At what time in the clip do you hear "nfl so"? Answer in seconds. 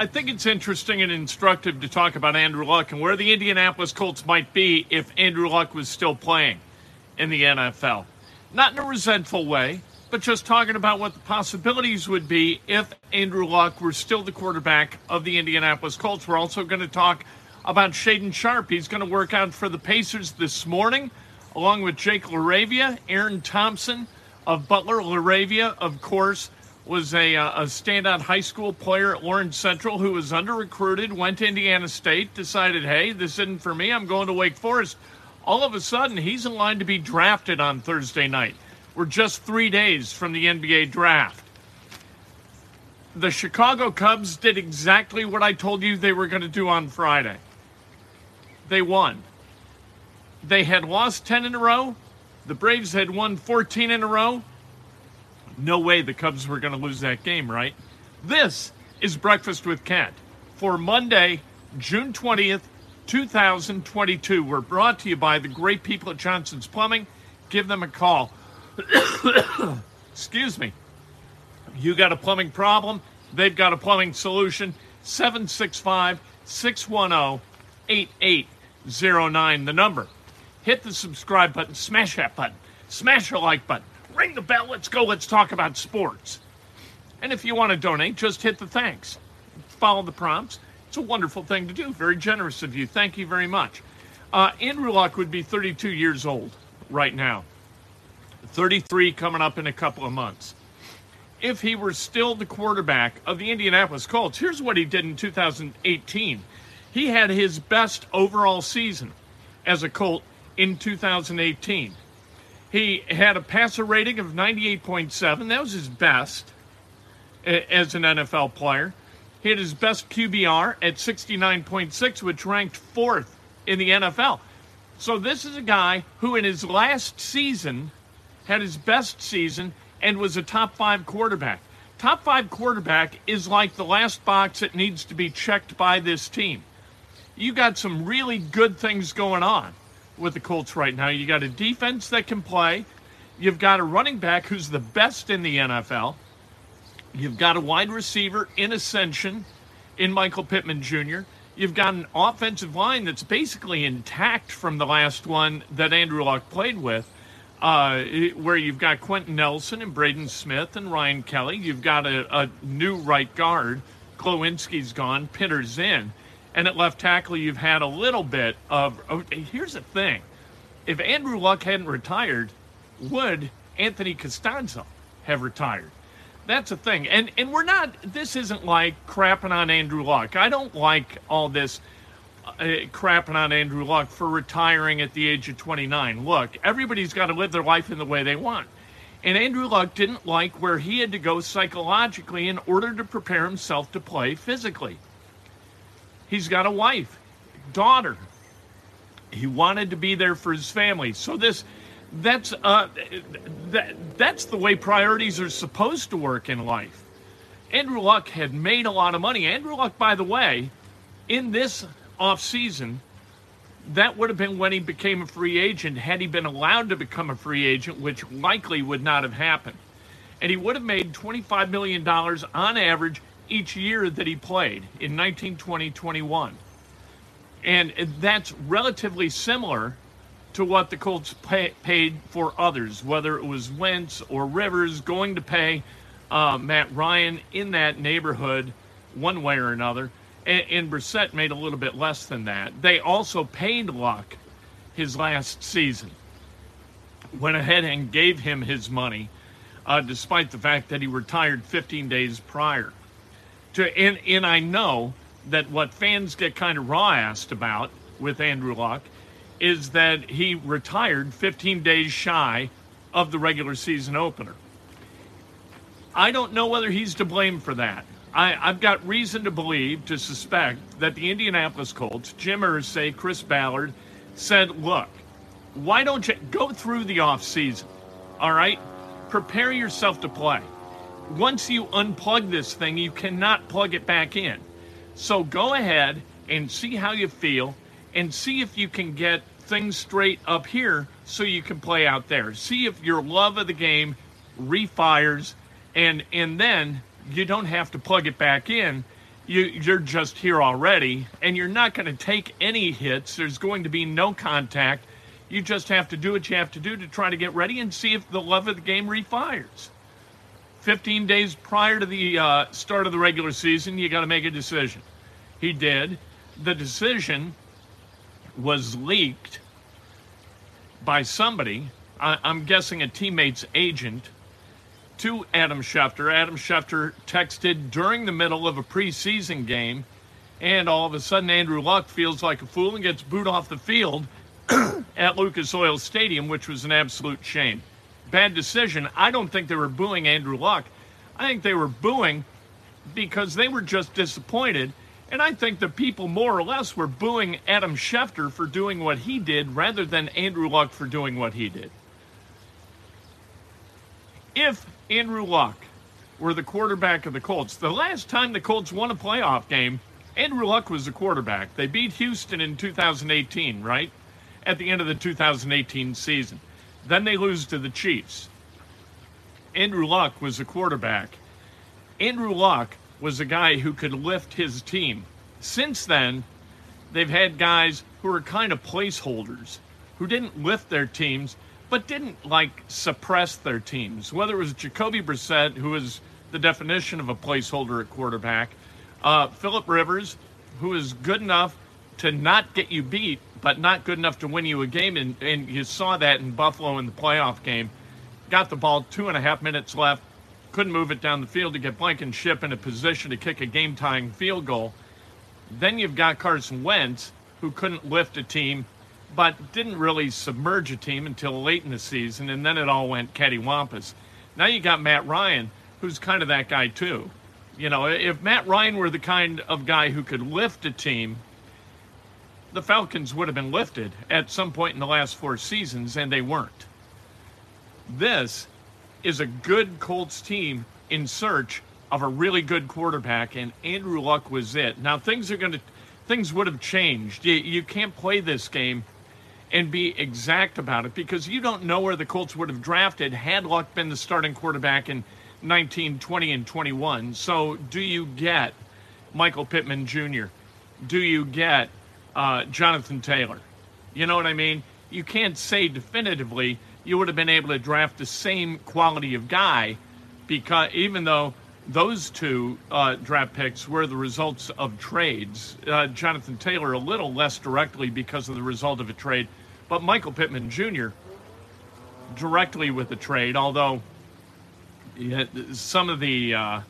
123.90-125.18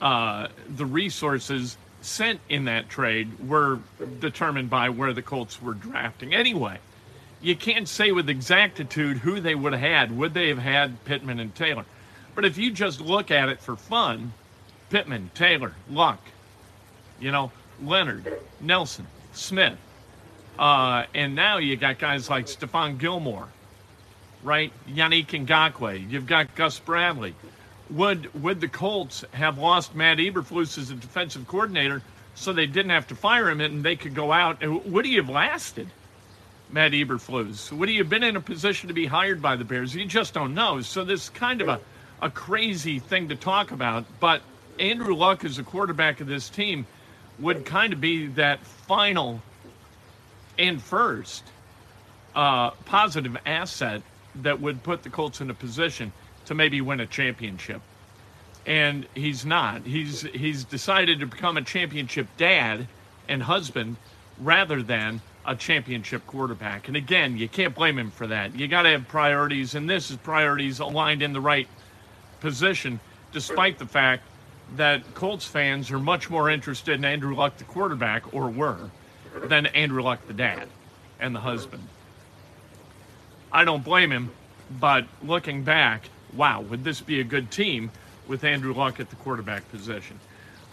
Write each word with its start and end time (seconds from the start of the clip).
uh, 0.00 0.48
the 0.76 0.86
resources 0.86 1.76
sent 2.00 2.40
in 2.48 2.64
that 2.64 2.88
trade 2.88 3.48
were 3.48 3.80
determined 4.20 4.70
by 4.70 4.88
where 4.88 5.12
the 5.12 5.22
Colts 5.22 5.60
were 5.60 5.74
drafting. 5.74 6.34
Anyway, 6.34 6.78
you 7.40 7.56
can't 7.56 7.88
say 7.88 8.12
with 8.12 8.28
exactitude 8.28 9.18
who 9.18 9.40
they 9.40 9.54
would 9.54 9.72
have 9.72 9.82
had. 9.82 10.16
Would 10.16 10.34
they 10.34 10.48
have 10.48 10.58
had 10.58 11.04
Pittman 11.04 11.40
and 11.40 11.54
Taylor? 11.54 11.84
But 12.34 12.44
if 12.44 12.56
you 12.56 12.70
just 12.70 13.00
look 13.00 13.30
at 13.30 13.48
it 13.48 13.60
for 13.60 13.76
fun, 13.76 14.32
Pittman, 14.90 15.30
Taylor, 15.34 15.74
Luck, 15.90 16.20
you 17.20 17.30
know, 17.30 17.50
Leonard, 17.82 18.32
Nelson, 18.60 19.06
Smith, 19.32 19.78
uh, 20.58 21.04
and 21.14 21.34
now 21.34 21.58
you 21.58 21.76
got 21.76 21.98
guys 21.98 22.28
like 22.28 22.46
Stephon 22.46 22.98
Gilmore, 22.98 23.48
right? 24.42 24.72
Yannick 24.88 25.26
Ngakoue. 25.26 26.10
You've 26.10 26.26
got 26.26 26.54
Gus 26.54 26.78
Bradley. 26.78 27.34
Would 27.90 28.42
would 28.42 28.60
the 28.60 28.68
Colts 28.68 29.24
have 29.32 29.58
lost 29.58 29.94
Matt 29.94 30.18
Eberflus 30.18 30.76
as 30.78 30.90
a 30.90 30.94
defensive 30.94 31.46
coordinator 31.46 32.02
so 32.34 32.52
they 32.52 32.66
didn't 32.66 32.90
have 32.90 33.06
to 33.08 33.14
fire 33.14 33.48
him 33.48 33.60
and 33.60 33.82
they 33.82 33.96
could 33.96 34.14
go 34.14 34.32
out? 34.32 34.62
Would 34.86 35.04
he 35.04 35.16
have 35.16 35.28
lasted? 35.28 35.88
Matt 36.70 36.92
Eberflus? 36.92 37.72
Would 37.72 37.88
he 37.88 37.96
have 37.96 38.10
been 38.10 38.22
in 38.22 38.36
a 38.36 38.40
position 38.40 38.88
to 38.88 38.94
be 38.94 39.06
hired 39.06 39.40
by 39.40 39.56
the 39.56 39.64
Bears? 39.64 39.94
You 39.94 40.04
just 40.04 40.34
don't 40.34 40.54
know. 40.54 40.80
So 40.82 41.02
this 41.04 41.24
is 41.24 41.30
kind 41.30 41.62
of 41.62 41.68
a, 41.68 41.80
a 42.20 42.30
crazy 42.30 42.98
thing 42.98 43.28
to 43.30 43.36
talk 43.36 43.70
about. 43.70 44.04
But 44.20 44.42
Andrew 44.78 45.14
Luck 45.14 45.44
as 45.44 45.58
a 45.58 45.62
quarterback 45.62 46.20
of 46.20 46.26
this 46.26 46.50
team 46.50 46.86
would 47.38 47.64
kind 47.64 47.92
of 47.92 48.00
be 48.00 48.26
that 48.28 48.60
final 48.60 49.40
and 50.58 50.82
first 50.82 51.44
uh, 52.34 52.70
positive 52.84 53.36
asset 53.46 54.02
that 54.36 54.60
would 54.60 54.82
put 54.82 55.02
the 55.02 55.10
Colts 55.10 55.40
in 55.40 55.50
a 55.50 55.54
position 55.54 56.12
to 56.48 56.54
maybe 56.54 56.80
win 56.80 56.98
a 57.00 57.06
championship. 57.06 57.80
And 58.66 59.06
he's 59.14 59.46
not. 59.46 59.86
He's 59.86 60.22
he's 60.22 60.64
decided 60.64 61.20
to 61.20 61.26
become 61.26 61.56
a 61.56 61.62
championship 61.62 62.26
dad 62.36 62.88
and 63.28 63.42
husband 63.42 63.96
rather 64.38 64.82
than 64.82 65.20
a 65.46 65.54
championship 65.54 66.26
quarterback. 66.26 66.88
And 66.88 66.96
again, 66.96 67.36
you 67.36 67.48
can't 67.48 67.74
blame 67.74 67.98
him 67.98 68.10
for 68.10 68.26
that. 68.26 68.58
You 68.58 68.66
got 68.66 68.82
to 68.82 68.90
have 68.90 69.08
priorities, 69.08 69.74
and 69.74 69.88
this 69.88 70.10
is 70.10 70.16
priorities 70.16 70.80
aligned 70.80 71.22
in 71.22 71.32
the 71.32 71.40
right 71.40 71.68
position, 72.40 73.00
despite 73.32 73.78
the 73.78 73.86
fact 73.86 74.22
that 74.76 75.14
Colts 75.14 75.46
fans 75.46 75.90
are 75.90 75.98
much 75.98 76.28
more 76.28 76.50
interested 76.50 76.94
in 76.94 77.04
Andrew 77.04 77.34
Luck, 77.34 77.56
the 77.56 77.64
quarterback, 77.64 78.34
or 78.34 78.48
were, 78.48 78.90
than 79.44 79.66
Andrew 79.66 80.02
Luck, 80.02 80.26
the 80.26 80.34
dad 80.34 80.68
and 81.20 81.34
the 81.34 81.40
husband. 81.40 81.82
I 83.50 83.64
don't 83.64 83.82
blame 83.82 84.12
him, 84.12 84.30
but 84.78 85.06
looking 85.22 85.62
back, 85.62 86.10
wow, 86.34 86.60
would 86.62 86.84
this 86.84 87.00
be 87.00 87.20
a 87.20 87.24
good 87.24 87.50
team 87.50 87.90
with 88.26 88.44
Andrew 88.44 88.74
Luck 88.74 89.00
at 89.00 89.10
the 89.10 89.16
quarterback 89.16 89.68
position? 89.70 90.18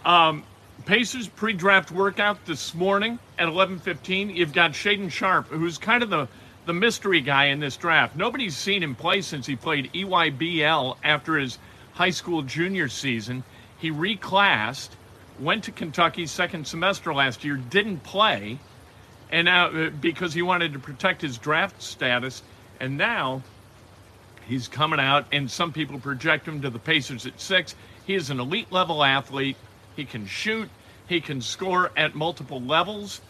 Um, 0.04 0.44
Pacers 0.84 1.26
pre-draft 1.26 1.90
workout 1.90 2.44
this 2.44 2.74
morning 2.74 3.18
at 3.38 3.48
11:15. 3.48 4.36
You've 4.36 4.52
got 4.52 4.72
Shaedon 4.72 5.10
Sharpe, 5.10 5.48
who's 5.48 5.78
kind 5.78 6.02
of 6.02 6.10
the 6.10 6.28
the 6.66 6.74
mystery 6.74 7.20
guy 7.20 7.46
in 7.46 7.60
this 7.60 7.76
draft. 7.76 8.16
Nobody's 8.16 8.56
seen 8.56 8.82
him 8.82 8.94
play 8.94 9.22
since 9.22 9.46
he 9.46 9.56
played 9.56 9.90
EYBL 9.92 10.96
after 11.02 11.36
his 11.38 11.58
high 11.94 12.10
school 12.10 12.42
junior 12.42 12.88
season. 12.88 13.44
He 13.78 13.90
reclassed, 13.90 14.90
went 15.38 15.64
to 15.64 15.72
Kentucky 15.72 16.26
second 16.26 16.66
semester 16.66 17.14
last 17.14 17.44
year, 17.44 17.56
didn't 17.56 18.02
play, 18.02 18.58
and 19.30 19.46
now 19.46 19.68
uh, 19.68 19.90
because 19.90 20.34
he 20.34 20.42
wanted 20.42 20.72
to 20.72 20.78
protect 20.78 21.22
his 21.22 21.38
draft 21.38 21.82
status, 21.82 22.42
and 22.80 22.96
now 22.98 23.42
he's 24.46 24.68
coming 24.68 25.00
out, 25.00 25.26
and 25.32 25.50
some 25.50 25.72
people 25.72 25.98
project 25.98 26.46
him 26.46 26.62
to 26.62 26.70
the 26.70 26.78
Pacers 26.78 27.26
at 27.26 27.40
six. 27.40 27.74
He 28.06 28.14
is 28.14 28.30
an 28.30 28.40
elite 28.40 28.70
level 28.70 29.02
athlete 29.02 29.56
he 29.96 30.04
can 30.04 30.26
shoot, 30.26 30.68
he 31.08 31.20
can 31.20 31.40
score 31.40 31.90
at 31.96 32.14
multiple 32.14 32.60
levels, 32.60 33.22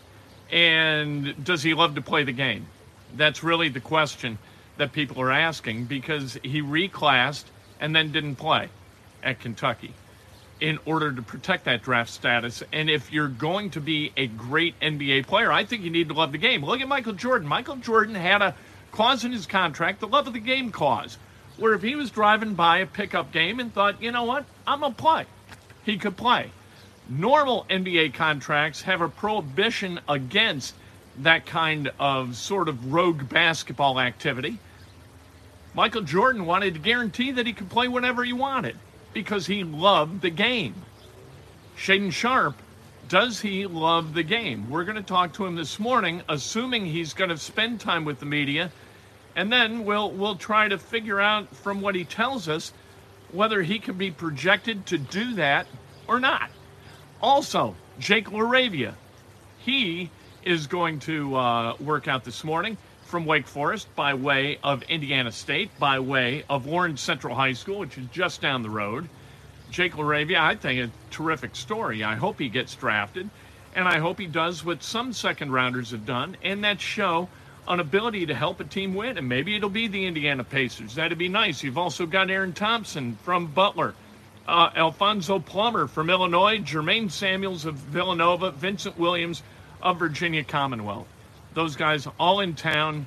and 0.51 1.45
does 1.45 1.63
he 1.63 1.75
love 1.75 1.95
to 1.95 2.03
play 2.03 2.25
the 2.25 2.33
game? 2.33 2.67
That's 3.15 3.43
really 3.43 3.69
the 3.69 3.81
question 3.81 4.39
that 4.77 4.93
people 4.93 5.23
are 5.23 5.31
asking 5.31 5.85
because 5.85 6.39
he 6.43 6.61
reclassed 6.61 7.45
and 7.81 7.95
then 7.95 8.13
didn't 8.13 8.37
play 8.37 8.69
at 9.23 9.41
Kentucky 9.41 9.95
in 10.61 10.79
order 10.87 11.13
to 11.13 11.23
protect 11.23 11.65
that 11.65 11.83
draft 11.83 12.11
status. 12.11 12.63
And 12.73 12.91
if 12.91 13.13
you're 13.13 13.29
going 13.29 13.71
to 13.71 13.81
be 13.81 14.13
a 14.17 14.27
great 14.27 14.79
NBA 14.81 15.27
player, 15.27 15.53
I 15.53 15.65
think 15.65 15.83
you 15.83 15.91
need 15.91 16.09
to 16.09 16.15
love 16.15 16.33
the 16.33 16.39
game. 16.39 16.65
Look 16.65 16.81
at 16.81 16.89
Michael 16.89 17.13
Jordan. 17.13 17.47
Michael 17.47 17.77
Jordan 17.77 18.15
had 18.15 18.43
a 18.43 18.55
clause 18.97 19.27
in 19.27 19.33
his 19.33 19.45
contract, 19.45 20.01
the 20.01 20.09
love 20.09 20.27
of 20.27 20.33
the 20.33 20.41
game 20.41 20.73
clause, 20.73 21.19
where 21.59 21.75
if 21.75 21.83
he 21.83 21.95
was 21.95 22.11
driving 22.11 22.55
by 22.55 22.79
a 22.79 22.87
pickup 22.87 23.31
game 23.31 23.61
and 23.61 23.73
thought, 23.73 24.03
you 24.03 24.11
know 24.11 24.25
what, 24.25 24.47
I'm 24.67 24.81
going 24.81 24.95
to 24.95 24.99
play, 24.99 25.27
he 25.85 25.99
could 25.99 26.17
play. 26.17 26.51
Normal 27.07 27.67
NBA 27.69 28.15
contracts 28.15 28.81
have 28.83 29.03
a 29.03 29.09
prohibition 29.11 30.01
against 30.09 30.75
that 31.19 31.45
kind 31.45 31.91
of 32.01 32.37
sort 32.37 32.71
of 32.71 32.91
rogue 32.91 33.29
basketball 33.29 34.01
activity. 34.01 34.59
Michael 35.75 36.01
Jordan 36.01 36.47
wanted 36.47 36.73
to 36.73 36.81
guarantee 36.81 37.33
that 37.33 37.47
he 37.47 37.53
could 37.53 37.69
play 37.69 37.89
whenever 37.89 38.25
he 38.25 38.33
wanted 38.33 38.77
because 39.13 39.47
he 39.47 39.63
loved 39.63 40.23
the 40.23 40.31
game. 40.31 40.75
Shaedon 41.77 42.13
Sharpe, 42.13 42.57
does 43.11 43.43
he 43.43 43.67
love 43.67 44.15
the 44.15 44.23
game? 44.23 44.71
We're 44.71 44.85
going 44.85 44.97
to 44.97 45.03
talk 45.03 45.35
to 45.35 45.45
him 45.45 45.55
this 45.55 45.79
morning, 45.79 46.23
assuming 46.31 46.87
he's 46.87 47.13
going 47.13 47.29
to 47.29 47.37
spend 47.37 47.79
time 47.79 48.07
with 48.07 48.21
the 48.21 48.27
media, 48.27 48.73
and 49.37 49.53
then 49.53 49.85
we'll 49.85 50.11
we'll 50.11 50.35
try 50.35 50.67
to 50.67 50.79
figure 50.79 51.21
out 51.21 51.55
from 51.55 51.81
what 51.81 51.95
he 51.95 52.05
tells 52.05 52.49
us 52.49 52.73
whether 53.31 53.63
he 53.63 53.79
can 53.79 53.97
be 53.97 54.11
projected 54.11 54.87
to 54.87 54.99
do 54.99 55.35
that 55.35 55.67
or 56.09 56.19
not. 56.19 56.51
Also, 57.21 57.77
Jake 57.99 58.31
LaRavia, 58.31 58.95
he 59.59 60.11
is 60.43 60.67
going 60.67 61.01
to 61.01 61.37
uh, 61.37 61.77
work 61.81 62.09
out 62.09 62.25
this 62.25 62.45
morning 62.45 62.77
from 63.05 63.27
Wake 63.27 63.47
Forest 63.47 63.89
by 63.95 64.15
way 64.15 64.59
of 64.63 64.83
Indiana 64.85 65.31
State, 65.33 65.71
by 65.79 65.99
way 65.99 66.45
of 66.49 66.67
Warren 66.67 66.97
Central 66.97 67.35
High 67.35 67.53
School, 67.53 67.81
which 67.81 67.99
is 67.99 68.07
just 68.13 68.41
down 68.41 68.63
the 68.63 68.71
road. 68.71 69.09
Jake 69.71 69.95
LaRavia, 69.95 70.39
I 70.39 70.55
think, 70.55 70.81
a 70.81 71.13
terrific 71.13 71.57
story. 71.57 72.05
I 72.05 72.15
hope 72.15 72.39
he 72.39 72.49
gets 72.49 72.75
drafted, 72.75 73.29
and 73.75 73.89
I 73.89 73.99
hope 73.99 74.19
he 74.19 74.27
does 74.27 74.65
what 74.65 74.83
some 74.83 75.13
second 75.13 75.53
rounders 75.53 75.91
have 75.91 76.07
done, 76.07 76.37
and 76.43 76.65
that 76.65 76.81
show 76.81 77.29
an 77.69 77.81
ability 77.81 78.27
to 78.27 78.35
help 78.35 78.61
a 78.61 78.65
team 78.65 78.95
win. 78.95 79.19
And 79.19 79.29
maybe 79.29 79.57
it'll 79.57 79.71
be 79.71 79.89
the 79.89 80.07
Indiana 80.07 80.45
Pacers. 80.45 80.95
That'd 80.95 81.19
be 81.19 81.29
nice. 81.29 81.63
You've 81.63 81.79
also 81.79 82.07
got 82.07 82.31
Aaron 82.31 82.53
Thompson 82.53 83.17
from 83.23 83.47
Butler, 83.47 83.95
uh, 84.47 84.71
Alfonso 84.77 85.39
Plummer 85.39 85.87
from 85.87 86.11
Illinois, 86.11 86.59
Jermaine 86.59 87.11
Samuels 87.11 87.65
of 87.65 87.75
Villanova, 87.75 88.51
Vincent 88.51 88.99
Williams 88.99 89.43
of 89.83 89.99
Virginia 89.99 90.45
Commonwealth 90.45 91.07
those 91.57 91.75
guys 91.75 92.07
all 92.21 92.41
in 92.41 92.55
town. 92.55 93.07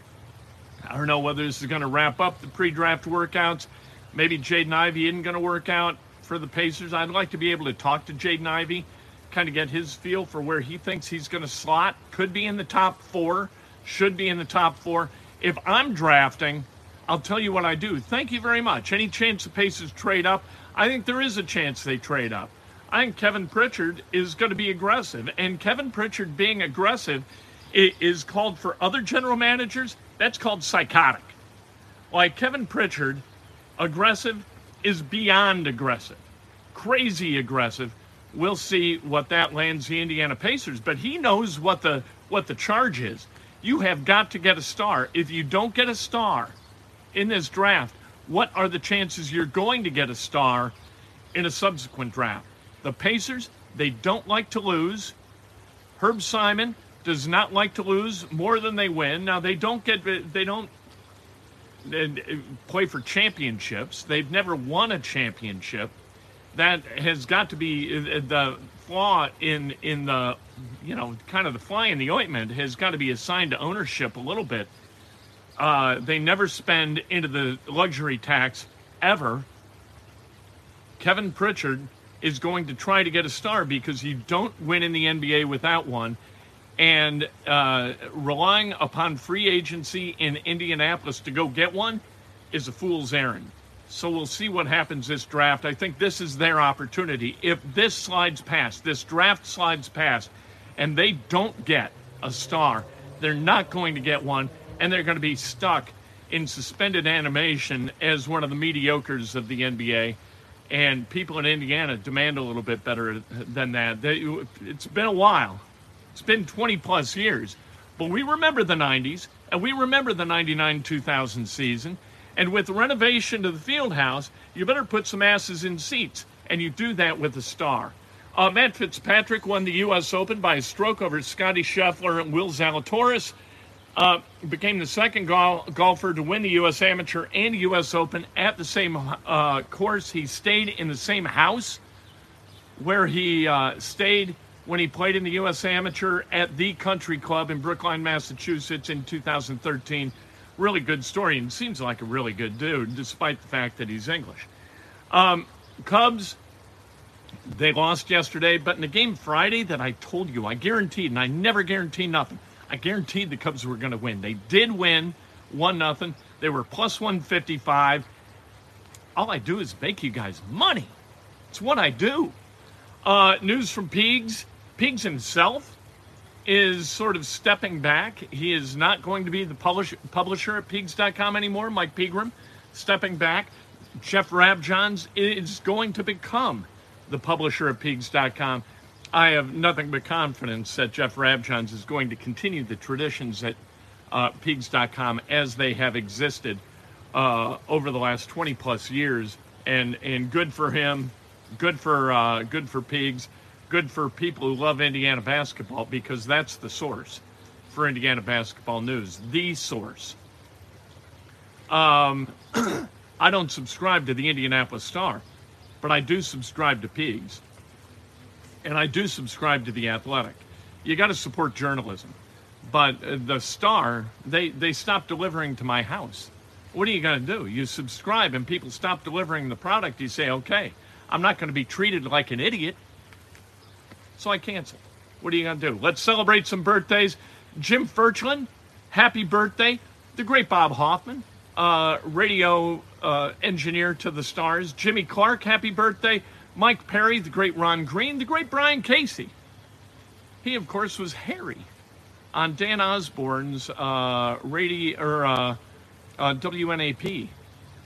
I 0.86 0.98
don't 0.98 1.06
know 1.06 1.20
whether 1.20 1.46
this 1.46 1.62
is 1.62 1.68
going 1.68 1.82
to 1.82 1.88
wrap 1.88 2.20
up 2.20 2.42
the 2.42 2.48
pre-draft 2.48 3.06
workouts. 3.06 3.68
Maybe 4.12 4.40
Jaden 4.40 4.74
Ivey 4.74 5.08
isn't 5.08 5.22
going 5.22 5.36
to 5.36 5.40
work 5.40 5.70
out 5.70 5.98
for 6.24 6.40
the 6.40 6.48
Pacers. 6.48 6.92
I'd 6.92 7.12
like 7.12 7.30
to 7.30 7.38
be 7.38 7.52
able 7.52 7.66
to 7.66 7.74
talk 7.74 8.06
to 8.06 8.14
Jaden 8.14 8.48
Ivey, 8.48 8.86
kind 9.30 9.48
of 9.48 9.54
get 9.54 9.70
his 9.70 9.94
feel 9.94 10.26
for 10.26 10.42
where 10.42 10.60
he 10.60 10.80
thinks 10.80 11.06
he's 11.06 11.28
going 11.28 11.44
to 11.44 11.48
slot. 11.48 11.96
Could 12.10 12.34
be 12.34 12.48
in 12.48 12.58
the 12.58 12.64
top 12.64 13.04
four, 13.04 13.52
should 13.90 14.16
be 14.16 14.30
in 14.30 14.38
the 14.38 14.46
top 14.46 14.78
four. 14.78 15.10
If 15.42 15.58
I'm 15.66 15.94
drafting, 15.94 16.64
I'll 17.08 17.20
tell 17.20 17.40
you 17.40 17.52
what 17.52 17.66
I 17.66 17.76
do. 17.76 18.00
Thank 18.00 18.32
you 18.32 18.40
very 18.40 18.62
much. 18.62 18.94
Any 18.94 19.08
chance 19.08 19.44
the 19.44 19.50
Pacers 19.50 19.92
trade 19.92 20.26
up? 20.26 20.44
I 20.76 20.88
think 20.88 21.06
there 21.06 21.22
is 21.22 21.38
a 21.38 21.44
chance 21.44 21.84
they 21.84 21.98
trade 21.98 22.32
up. 22.32 22.50
I 22.92 23.04
think 23.04 23.18
Kevin 23.18 23.48
Pritchard 23.48 24.04
is 24.12 24.36
going 24.36 24.52
to 24.52 24.56
be 24.56 24.70
aggressive, 24.70 25.30
and 25.38 25.60
Kevin 25.60 25.92
Pritchard 25.92 26.38
being 26.38 26.62
aggressive 26.62 27.24
is 27.74 28.24
called 28.24 28.58
for 28.58 28.76
other 28.82 29.02
general 29.02 29.36
managers, 29.36 29.96
that's 30.18 30.38
called 30.38 30.64
psychotic. 30.64 31.22
Like 32.12 32.36
Kevin 32.36 32.66
Pritchard, 32.66 33.22
aggressive 33.78 34.44
is 34.84 35.02
beyond 35.02 35.68
aggressive, 35.68 36.18
crazy 36.74 37.38
aggressive. 37.38 37.94
We'll 38.34 38.56
see 38.56 38.98
what 38.98 39.30
that 39.30 39.54
lands 39.54 39.88
the 39.88 40.02
Indiana 40.02 40.36
Pacers, 40.36 40.80
but 40.80 40.98
he 40.98 41.18
knows 41.18 41.60
what 41.60 41.82
the 41.82 42.04
what 42.30 42.48
the 42.48 42.56
charge 42.56 43.02
is. 43.02 43.28
You 43.62 43.80
have 43.82 44.06
got 44.06 44.32
to 44.32 44.40
get 44.40 44.58
a 44.58 44.62
star. 44.62 45.10
If 45.14 45.30
you 45.30 45.44
don't 45.44 45.74
get 45.74 45.90
a 45.90 45.96
star 45.96 46.50
in 47.14 47.28
this 47.28 47.50
draft, 47.50 47.94
what 48.28 48.52
are 48.56 48.70
the 48.70 48.80
chances 48.80 49.32
you're 49.32 49.46
going 49.46 49.84
to 49.84 49.90
get 49.90 50.10
a 50.10 50.16
star 50.16 50.72
in 51.36 51.46
a 51.46 51.52
subsequent 51.52 52.14
draft? 52.14 52.46
The 52.84 52.94
Pacers, 52.94 53.50
they 53.76 53.90
don't 53.90 54.28
like 54.28 54.52
to 54.52 54.60
lose. 54.60 55.14
Herb 55.98 56.22
Simon, 56.22 56.76
does 57.04 57.28
not 57.28 57.54
like 57.54 57.74
to 57.76 57.82
lose 57.82 58.30
more 58.32 58.60
than 58.60 58.76
they 58.76 58.90
win. 58.90 59.26
Now 59.26 59.40
they 59.40 59.56
don't 59.56 59.84
get 59.84 60.04
they 60.34 60.44
don't 60.44 60.70
play 62.68 62.86
for 62.86 63.02
championships. 63.02 64.04
They've 64.04 64.30
never 64.30 64.56
won 64.56 64.92
a 64.92 65.00
championship. 65.00 65.90
That 66.60 66.84
has 66.84 67.26
got 67.26 67.52
to 67.52 67.56
be 67.56 67.88
the 68.20 68.58
flaw 68.86 69.30
in 69.40 69.76
in 69.82 70.04
the 70.04 70.36
you 70.84 70.94
know 70.94 71.16
kind 71.28 71.48
of 71.48 71.54
the 71.54 71.60
fly 71.60 71.88
in 71.88 72.00
the 72.00 72.12
ointment 72.12 72.52
has 72.52 72.76
got 72.76 72.90
to 72.90 72.98
be 72.98 73.12
assigned 73.12 73.52
to 73.52 73.60
ownership 73.60 74.18
a 74.18 74.20
little 74.20 74.44
bit. 74.44 74.68
Uh, 75.58 76.02
they 76.02 76.20
never 76.20 76.50
spend 76.50 77.02
into 77.10 77.30
the 77.30 77.58
luxury 77.66 78.18
tax 78.18 78.68
ever. 79.02 79.46
Kevin 81.00 81.32
Pritchard 81.32 81.80
is 82.22 82.40
going 82.40 82.68
to 82.68 82.74
try 82.74 83.04
to 83.04 83.10
get 83.10 83.26
a 83.26 83.30
star 83.30 83.64
because 83.64 84.04
you 84.04 84.16
don't 84.28 84.54
win 84.62 84.84
in 84.84 84.92
the 84.92 85.06
NBA 85.06 85.46
without 85.46 85.88
one 85.88 86.18
and 86.78 87.30
uh, 87.48 87.94
relying 88.12 88.74
upon 88.82 89.16
free 89.16 89.48
agency 89.48 90.14
in 90.20 90.36
Indianapolis 90.36 91.22
to 91.22 91.32
go 91.32 91.48
get 91.48 91.72
one 91.72 92.02
is 92.52 92.68
a 92.68 92.74
fool's 92.74 93.14
errand. 93.14 93.50
So 93.90 94.10
we'll 94.10 94.26
see 94.26 94.50
what 94.50 94.68
happens 94.68 95.08
this 95.08 95.26
draft. 95.26 95.66
I 95.66 95.74
think 95.74 95.98
this 95.98 96.22
is 96.22 96.38
their 96.38 96.62
opportunity. 96.62 97.38
If 97.42 97.60
this 97.74 97.96
slides 97.96 98.42
past, 98.42 98.84
this 98.84 99.04
draft 99.04 99.46
slides 99.46 99.90
past, 99.90 100.30
and 100.78 100.98
they 100.98 101.14
don't 101.14 101.66
get 101.66 101.92
a 102.24 102.32
star, 102.32 102.86
they're 103.20 103.34
not 103.34 103.70
going 103.70 103.96
to 103.96 104.02
get 104.02 104.24
one, 104.24 104.50
and 104.80 104.94
they're 104.94 105.04
going 105.04 105.18
to 105.18 105.22
be 105.22 105.36
stuck 105.36 105.92
in 106.32 106.48
suspended 106.48 107.08
animation 107.08 107.92
as 108.00 108.28
one 108.28 108.44
of 108.44 108.50
the 108.50 108.56
mediocres 108.56 109.36
of 109.36 109.48
the 109.48 109.62
NBA. 109.62 110.16
And 110.70 111.10
people 111.10 111.40
in 111.40 111.48
Indiana 111.48 111.98
demand 111.98 112.38
a 112.38 112.44
little 112.44 112.62
bit 112.62 112.84
better 112.84 113.24
than 113.30 113.72
that. 113.72 113.98
It's 114.04 114.86
been 114.86 115.08
a 115.08 115.12
while 115.12 115.60
it's 116.20 116.26
been 116.26 116.46
20 116.46 116.76
plus 116.76 117.16
years. 117.16 117.56
But 117.98 118.10
we 118.10 118.24
remember 118.24 118.66
the 118.66 118.76
90s, 118.76 119.28
and 119.54 119.62
we 119.62 119.72
remember 119.72 120.14
the 120.14 120.26
99 120.26 120.84
2000 120.84 121.46
season. 121.46 121.98
And 122.40 122.54
with 122.54 122.70
renovation 122.70 123.44
to 123.44 123.52
the 123.52 123.60
field 123.60 123.92
house, 123.92 124.32
you 124.54 124.66
better 124.66 124.86
put 124.86 125.06
some 125.06 125.22
asses 125.22 125.66
in 125.66 125.78
seats. 125.78 126.26
And 126.50 126.62
you 126.62 126.70
do 126.70 126.94
that 126.94 127.20
with 127.20 127.36
a 127.36 127.42
star. 127.42 127.92
Uh, 128.34 128.50
Matt 128.50 128.78
Fitzpatrick 128.78 129.46
won 129.46 129.66
the 129.66 129.74
U.S. 129.74 130.14
Open 130.14 130.40
by 130.40 130.56
a 130.56 130.62
stroke 130.62 131.02
over 131.02 131.22
Scottie 131.22 131.64
Scheffler 131.64 132.22
and 132.22 132.32
Will 132.32 132.48
Zalatoris. 132.48 133.34
Uh, 133.98 134.22
became 134.48 134.80
the 134.80 134.86
second 134.86 135.26
gol- 135.26 135.66
golfer 135.74 136.14
to 136.14 136.24
win 136.24 136.42
the 136.42 136.52
U.S. 136.52 136.82
Amateur 136.82 137.26
and 137.34 137.54
U.S. 137.58 137.94
Open 137.94 138.26
at 138.38 138.58
the 138.58 138.64
same 138.64 138.96
uh, 138.96 139.64
course. 139.64 140.10
He 140.10 140.26
stayed 140.26 140.70
in 140.70 140.88
the 140.88 140.96
same 140.96 141.26
house 141.26 141.82
where 142.78 143.06
he 143.06 143.50
uh, 143.50 143.78
stayed 143.80 144.34
when 144.66 144.80
he 144.80 144.88
played 144.88 145.18
in 145.18 145.26
the 145.26 145.32
U.S. 145.32 145.66
Amateur 145.66 146.22
at 146.32 146.56
the 146.56 146.72
Country 146.76 147.18
Club 147.18 147.52
in 147.52 147.60
Brookline, 147.60 148.02
Massachusetts 148.02 148.90
in 148.90 149.04
2013. 149.04 150.14
Really 150.60 150.82
good 150.82 151.04
story 151.06 151.38
and 151.38 151.52
seems 151.52 151.80
like 151.80 152.02
a 152.02 152.06
really 152.06 152.34
good 152.34 152.58
dude, 152.58 152.96
despite 152.96 153.42
the 153.42 153.48
fact 153.48 153.78
that 153.78 153.90
he's 153.90 154.10
English. 154.10 154.46
Um, 155.10 155.46
Cubs, 155.86 156.36
they 157.58 157.72
lost 157.72 158.10
yesterday, 158.10 158.58
but 158.58 158.76
in 158.76 158.82
the 158.82 158.88
game 158.88 159.16
Friday 159.16 159.64
that 159.64 159.80
I 159.80 159.92
told 159.92 160.30
you, 160.30 160.46
I 160.46 160.56
guaranteed, 160.56 161.12
and 161.12 161.18
I 161.18 161.28
never 161.28 161.64
guarantee 161.64 162.08
nothing, 162.08 162.40
I 162.70 162.76
guaranteed 162.76 163.30
the 163.30 163.38
Cubs 163.38 163.66
were 163.66 163.78
going 163.78 163.92
to 163.92 163.98
win. 163.98 164.20
They 164.20 164.34
did 164.34 164.72
win, 164.72 165.16
1 165.52 165.78
nothing. 165.78 166.14
They 166.42 166.50
were 166.50 166.66
plus 166.66 167.00
155. 167.00 168.06
All 169.16 169.32
I 169.32 169.38
do 169.40 169.60
is 169.60 169.74
make 169.82 170.04
you 170.04 170.12
guys 170.12 170.42
money. 170.50 170.88
It's 171.50 171.62
what 171.62 171.80
I 171.80 171.90
do. 171.90 172.32
Uh, 173.06 173.38
news 173.42 173.72
from 173.72 173.90
Peegs. 173.90 174.44
Peegs 174.78 175.02
himself 175.04 175.78
is 176.46 176.90
sort 176.90 177.16
of 177.16 177.26
stepping 177.26 177.80
back. 177.80 178.20
He 178.32 178.54
is 178.54 178.76
not 178.76 179.02
going 179.02 179.26
to 179.26 179.32
be 179.32 179.44
the 179.44 179.56
publish, 179.56 179.94
publisher 180.12 180.58
at 180.58 180.68
peegs.com 180.68 181.36
anymore, 181.36 181.70
Mike 181.70 181.96
Pegram, 181.96 182.32
stepping 182.74 183.18
back. 183.18 183.48
Jeff 184.02 184.30
Rabjohns 184.30 185.08
is 185.16 185.60
going 185.64 185.94
to 185.94 186.04
become 186.04 186.66
the 187.10 187.20
publisher 187.20 187.68
of 187.68 187.80
peegs.com. 187.80 188.64
I 189.12 189.30
have 189.30 189.54
nothing 189.54 189.90
but 189.90 190.06
confidence 190.06 190.76
that 190.76 190.92
Jeff 190.92 191.16
Rabjohns 191.16 191.74
is 191.74 191.84
going 191.84 192.12
to 192.12 192.16
continue 192.16 192.64
the 192.64 192.76
traditions 192.76 193.44
at 193.44 193.56
uh, 194.12 194.32
peegs.com 194.32 195.22
as 195.30 195.56
they 195.56 195.74
have 195.74 195.96
existed 195.96 196.60
uh, 197.14 197.58
over 197.68 197.92
the 197.92 197.98
last 197.98 198.30
20 198.30 198.54
plus 198.54 198.92
years. 198.92 199.38
And, 199.66 199.98
and 200.04 200.32
good 200.32 200.54
for 200.54 200.72
him, 200.72 201.12
good 201.58 201.80
for, 201.80 202.12
uh, 202.12 202.44
good 202.44 202.70
for 202.70 202.82
Peegs 202.82 203.28
good 203.70 203.90
for 203.90 204.10
people 204.10 204.48
who 204.48 204.56
love 204.56 204.82
Indiana 204.82 205.22
basketball 205.22 205.86
because 205.86 206.26
that's 206.26 206.58
the 206.58 206.70
source 206.70 207.22
for 207.70 207.88
Indiana 207.88 208.22
basketball 208.22 208.82
news, 208.82 209.20
the 209.32 209.54
source. 209.54 210.16
Um, 211.70 212.28
I 213.20 213.30
don't 213.30 213.52
subscribe 213.52 214.08
to 214.08 214.14
the 214.14 214.30
Indianapolis 214.30 214.84
Star, 214.84 215.22
but 215.82 215.92
I 215.92 216.00
do 216.00 216.22
subscribe 216.22 216.82
to 216.82 216.88
Peegs, 216.88 217.40
and 218.66 218.78
I 218.78 218.88
do 218.88 219.08
subscribe 219.08 219.66
to 219.66 219.72
the 219.72 219.90
Athletic. 219.90 220.36
You 220.84 220.96
got 220.96 221.08
to 221.08 221.16
support 221.16 221.54
journalism, 221.54 222.14
but 222.72 222.96
uh, 223.04 223.18
the 223.24 223.40
Star 223.40 224.08
they 224.26 224.50
they 224.50 224.74
stopped 224.74 225.08
delivering 225.08 225.56
to 225.58 225.64
my 225.64 225.84
house. 225.84 226.32
What 226.74 226.88
are 226.88 226.92
you 226.92 227.02
going 227.02 227.26
to 227.26 227.26
do? 227.26 227.46
You 227.46 227.66
subscribe, 227.66 228.34
and 228.34 228.46
people 228.48 228.72
stop 228.72 229.04
delivering 229.04 229.50
the 229.50 229.56
product. 229.56 230.02
You 230.02 230.08
say, 230.08 230.30
okay, 230.30 230.72
I'm 231.10 231.22
not 231.22 231.38
going 231.38 231.48
to 231.48 231.54
be 231.54 231.66
treated 231.66 232.06
like 232.06 232.32
an 232.32 232.40
idiot, 232.40 232.76
so 234.20 234.30
I 234.30 234.38
canceled. 234.38 234.82
What 235.22 235.34
are 235.34 235.38
you 235.38 235.44
going 235.44 235.60
to 235.60 235.72
do? 235.72 235.80
Let's 235.82 236.02
celebrate 236.02 236.46
some 236.46 236.62
birthdays. 236.62 237.18
Jim 237.60 237.88
Furchland, 237.88 238.48
happy 238.90 239.24
birthday. 239.24 239.80
The 240.18 240.24
great 240.24 240.50
Bob 240.50 240.74
Hoffman, 240.74 241.24
uh, 241.58 241.98
radio 242.04 242.82
uh, 243.02 243.32
engineer 243.42 243.94
to 243.96 244.12
the 244.12 244.24
stars. 244.24 244.74
Jimmy 244.74 245.04
Clark, 245.04 245.44
happy 245.44 245.72
birthday. 245.72 246.22
Mike 246.56 246.86
Perry, 246.88 247.20
the 247.20 247.30
great 247.30 247.56
Ron 247.56 247.86
Green, 247.86 248.20
the 248.20 248.26
great 248.26 248.50
Brian 248.50 248.82
Casey. 248.82 249.30
He, 250.44 250.56
of 250.56 250.68
course, 250.68 251.00
was 251.00 251.14
Harry 251.14 251.58
on 252.34 252.56
Dan 252.56 252.82
Osborne's 252.82 253.70
uh, 253.70 254.38
radio 254.44 255.02
or 255.02 255.26
uh, 255.26 255.56
uh, 256.18 256.34
WNAP 256.34 257.30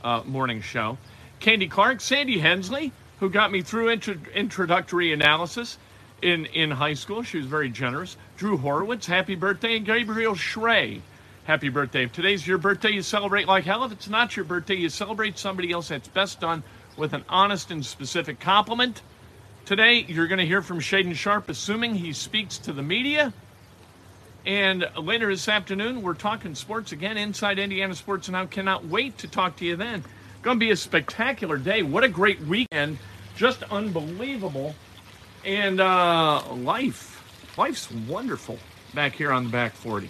uh, 0.03 0.23
morning 0.25 0.61
show. 0.61 0.97
Candy 1.39 1.67
Clark, 1.67 2.01
Sandy 2.01 2.39
Hensley, 2.39 2.91
who 3.19 3.29
got 3.29 3.51
me 3.51 3.61
through 3.61 3.91
intro- 3.91 4.17
introductory 4.33 5.13
analysis 5.13 5.77
in, 6.23 6.45
in 6.47 6.71
high 6.71 6.93
school. 6.93 7.21
She 7.21 7.37
was 7.37 7.45
very 7.45 7.69
generous. 7.69 8.17
Drew 8.37 8.57
Horowitz, 8.57 9.05
happy 9.05 9.35
birthday. 9.35 9.77
And 9.77 9.85
Gabriel 9.85 10.33
Schrey, 10.33 11.01
happy 11.43 11.69
birthday. 11.69 12.05
If 12.05 12.13
today's 12.13 12.47
your 12.47 12.57
birthday, 12.57 12.91
you 12.91 13.01
celebrate 13.01 13.47
like 13.47 13.65
hell. 13.65 13.83
If 13.83 13.91
it's 13.91 14.09
not 14.09 14.35
your 14.35 14.45
birthday, 14.45 14.75
you 14.75 14.89
celebrate 14.89 15.37
somebody 15.37 15.71
else. 15.71 15.89
That's 15.89 16.07
best 16.07 16.39
done 16.39 16.63
with 16.97 17.13
an 17.13 17.25
honest 17.27 17.71
and 17.71 17.85
specific 17.85 18.39
compliment. 18.39 19.01
Today, 19.65 20.05
you're 20.07 20.27
going 20.27 20.39
to 20.39 20.45
hear 20.45 20.61
from 20.61 20.79
Shaedon 20.79 21.15
Sharpe, 21.15 21.49
assuming 21.49 21.95
he 21.95 22.13
speaks 22.13 22.57
to 22.59 22.73
the 22.73 22.83
media. 22.83 23.33
And 24.45 24.85
later 24.97 25.27
this 25.29 25.47
afternoon, 25.47 26.01
we're 26.01 26.15
talking 26.15 26.53
sports 26.55 26.91
again 26.91 27.17
inside 27.17 27.59
Indiana 27.59 27.95
Sports 27.95 28.27
and 28.27 28.33
Now. 28.33 28.45
Cannot 28.45 28.85
wait 28.85 29.17
to 29.19 29.27
talk 29.27 29.55
to 29.57 29.65
you 29.65 29.75
then. 29.75 30.03
Going 30.41 30.57
to 30.57 30.65
be 30.65 30.71
a 30.71 30.75
spectacular 30.75 31.57
day. 31.57 31.81
What 31.81 32.03
a 32.03 32.09
great 32.09 32.41
weekend. 32.41 32.97
Just 33.37 33.63
unbelievable. 33.63 34.75
And 35.45 35.81
uh, 35.81 36.41
life, 36.53 37.21
life's 37.57 37.91
wonderful 37.91 38.57
back 38.93 39.13
here 39.13 39.31
on 39.31 39.45
the 39.45 39.49
back 39.49 39.73
40. 39.73 40.09